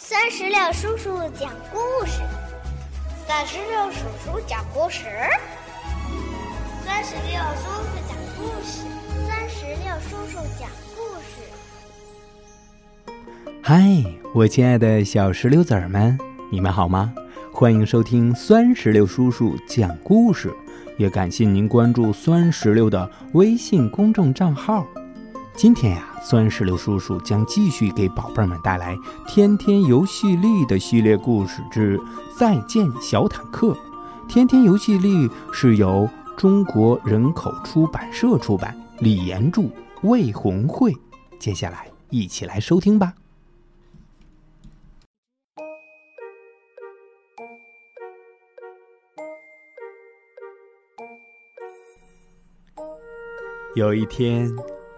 [0.00, 2.22] 酸石榴叔叔讲故事，
[3.26, 5.06] 酸石榴叔叔讲故事，
[6.84, 8.86] 酸石榴叔叔讲故事，
[9.26, 11.42] 酸石榴叔叔讲故事。
[13.60, 13.82] 嗨，
[14.32, 16.16] 我亲爱的小石榴子儿们，
[16.52, 17.12] 你们好吗？
[17.52, 20.54] 欢迎收听酸石榴叔叔讲故事，
[20.96, 24.86] 也感谢您关注酸石榴的微信公众账号。
[25.58, 28.94] 今天呀，酸石榴叔叔将继续给宝贝们带来
[29.26, 31.98] 《天天游戏力》的系列故事之
[32.38, 33.72] 《再见小坦克》。
[34.28, 39.64] 《天天游戏力》是由中国人口出版社出版，李延著，
[40.02, 40.94] 魏红慧。
[41.40, 43.12] 接下来一起来收听吧。
[53.74, 54.48] 有一天。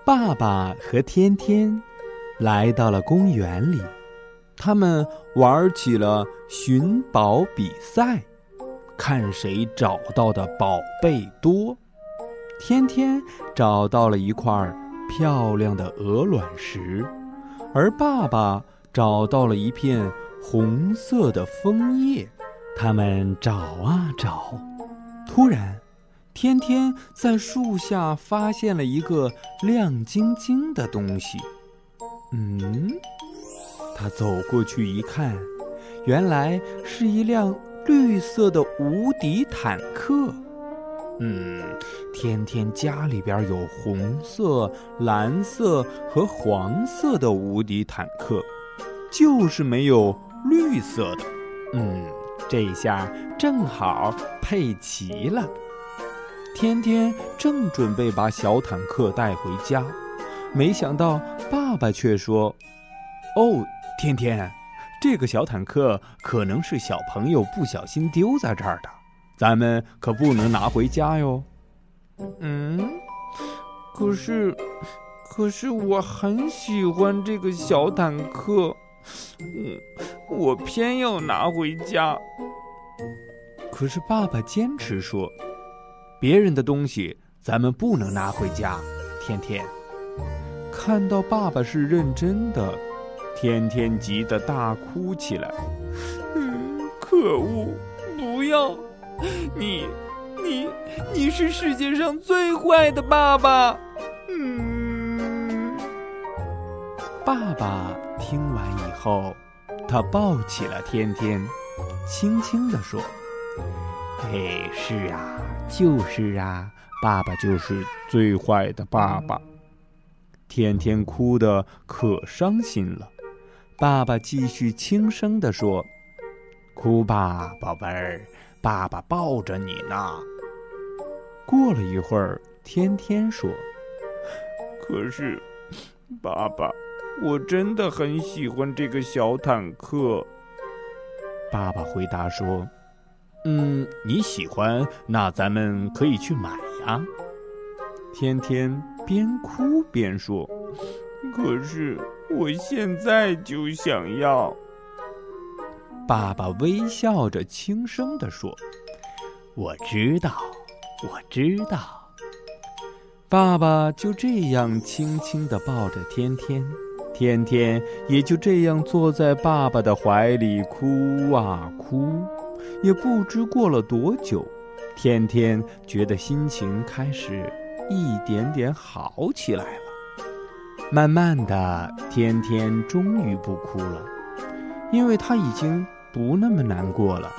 [0.04, 1.80] 爸爸和天天
[2.38, 3.80] 来到了公园里，
[4.56, 8.23] 他们玩起了寻宝比赛，
[8.96, 11.76] 看谁找到的宝贝多。
[12.59, 13.23] 天天
[13.54, 14.74] 找到了一块
[15.09, 17.04] 漂亮的鹅卵石，
[17.74, 20.10] 而爸爸找到了一片
[20.42, 22.29] 红色的枫叶。
[22.76, 24.54] 他们找啊找，
[25.29, 25.79] 突然。
[26.32, 29.30] 天天在树下发现了一个
[29.62, 31.38] 亮晶晶的东西。
[32.32, 32.90] 嗯，
[33.96, 35.36] 他走过去一看，
[36.06, 37.54] 原来是一辆
[37.86, 40.32] 绿色的无敌坦克。
[41.18, 41.62] 嗯，
[42.14, 48.40] 天天家里边有红色、蓝色和黄色的无敌坦克，
[49.12, 51.24] 就是没有绿色的。
[51.74, 52.06] 嗯，
[52.48, 55.46] 这下正好配齐了。
[56.54, 59.82] 天天正准备把小坦克带回家，
[60.52, 61.18] 没想到
[61.51, 62.54] 爸爸却说
[63.37, 63.65] ：“哦，
[63.98, 64.50] 天天，
[65.00, 68.91] 这个小坦克可能是小朋友不小心丢在这儿的，
[69.38, 71.42] 咱们可不能拿回家哟。”
[72.41, 73.00] 嗯，
[73.94, 74.54] 可是，
[75.30, 78.76] 可是我很喜欢这个小坦克，
[80.28, 82.19] 我我偏要拿回家。
[83.72, 85.26] 可是爸爸坚持说。
[86.20, 88.78] 别人的东西咱们不能拿回家。
[89.26, 89.64] 天天
[90.70, 92.78] 看到爸爸是认真的，
[93.34, 95.53] 天天急得大哭起来。
[96.34, 97.69] 嗯， 可恶！
[98.19, 98.76] 不要！
[99.54, 99.86] 你，
[100.42, 100.69] 你，
[101.12, 103.78] 你是世界上最坏的爸爸！
[104.28, 105.76] 嗯。
[107.25, 109.34] 爸爸听完以后，
[109.87, 111.41] 他抱起了天天，
[112.06, 113.00] 轻轻地说
[114.20, 115.36] ：“嘿，是啊。”
[115.70, 116.69] 就是啊，
[117.00, 119.41] 爸爸就是最坏的爸爸，
[120.48, 123.08] 天天哭得可伤心了。
[123.78, 125.86] 爸爸继续轻声地说
[126.75, 128.20] ：“哭吧，宝贝儿，
[128.60, 130.19] 爸爸抱着你呢。”
[131.47, 133.48] 过了一会儿，天天说
[134.82, 135.41] ：“可是，
[136.20, 136.70] 爸爸，
[137.22, 140.26] 我真的很喜欢这个小坦克。”
[141.52, 142.69] 爸爸回答说。
[143.44, 146.50] 嗯，你喜欢，那咱们可以去买
[146.86, 147.02] 呀。
[148.12, 150.48] 天天边哭边说
[151.34, 151.96] ：“可是
[152.28, 154.54] 我现在就想要。”
[156.06, 158.54] 爸爸微笑着轻声地说
[159.54, 160.32] ：“我知道，
[161.04, 161.78] 我知道。”
[163.30, 166.62] 爸爸就这样轻轻地抱着天天，
[167.14, 172.22] 天天也就这样坐在爸爸的怀里哭啊哭。
[172.82, 174.47] 也不知过了多久，
[174.97, 177.53] 天天觉得心情开始
[177.88, 179.81] 一点点好起来了。
[180.93, 184.04] 慢慢的，天天终于不哭了，
[184.91, 187.31] 因为他已经不那么难过了。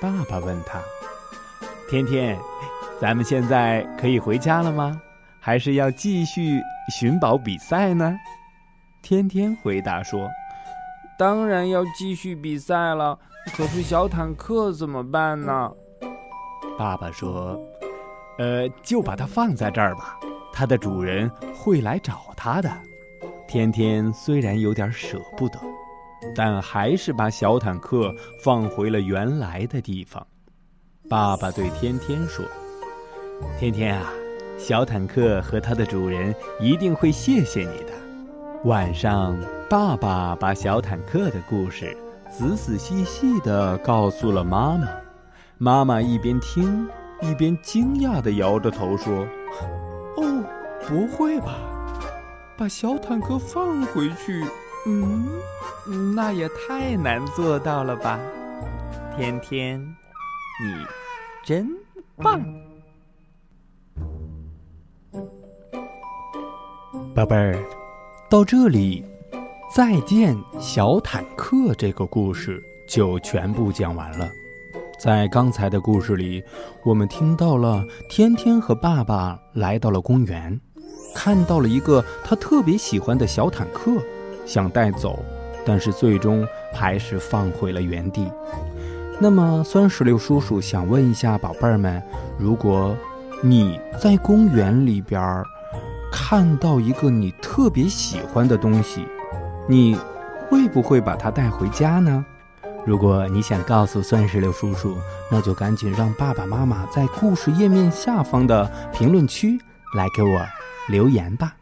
[0.00, 0.80] 爸爸问他
[1.88, 2.36] ：“天天，
[3.00, 5.00] 咱们现在可以回家了吗？
[5.40, 6.60] 还是要继续
[6.90, 8.16] 寻宝比赛呢？”
[9.02, 10.28] 天天回答说
[11.18, 13.18] ：“当然要继续比赛了。”
[13.54, 15.70] 可是小坦克怎么办呢？
[16.78, 17.60] 爸爸说
[18.38, 20.18] ：“呃，就把它放在这儿吧，
[20.50, 22.70] 它的主人会来找它的。”
[23.46, 25.58] 天天虽然有点舍不得，
[26.34, 28.12] 但还是把小坦克
[28.42, 30.26] 放回了原来的地方。
[31.10, 32.44] 爸爸对天天说
[33.60, 34.10] ：“天天啊，
[34.58, 37.92] 小坦克和它的主人一定会谢谢你的。”
[38.64, 39.38] 晚上，
[39.68, 41.96] 爸爸把小坦克的故事。
[42.30, 44.88] 仔仔细细地告诉了妈妈，
[45.56, 46.88] 妈妈一边听
[47.22, 49.26] 一边惊讶地摇着头说
[50.18, 50.44] ：“哦，
[50.86, 51.54] 不会吧？
[52.56, 54.44] 把小坦克放回去
[54.86, 55.26] 嗯，
[56.14, 58.18] 那也太难做到了吧！
[59.16, 59.80] 天天，
[60.60, 60.84] 你
[61.44, 61.68] 真
[62.16, 62.42] 棒，
[67.14, 67.56] 宝贝儿。
[68.28, 69.04] 到这里，
[69.74, 74.30] 再见小坦克这个故事就全部讲完了。
[75.00, 76.40] 在刚才的故事里，
[76.84, 80.60] 我们听到了天天和爸爸来到了公园，
[81.12, 84.00] 看到了一个他特别喜欢的小坦克，
[84.46, 85.18] 想带走，
[85.66, 88.30] 但是最终还是放回了原地。
[89.18, 92.00] 那么，酸石榴叔叔想问一下宝贝儿们：
[92.38, 92.96] 如果
[93.42, 95.44] 你在公园里边儿，
[96.12, 99.04] 看到一个你特别喜欢的东西，
[99.66, 99.98] 你
[100.48, 102.24] 会不会把它带回家呢？
[102.84, 104.98] 如果你想告诉酸石榴叔叔，
[105.30, 109.58] 那就赶紧让爸爸妈妈在故事页面下方的评论区
[109.96, 110.46] 来给我
[110.88, 111.54] 留言吧。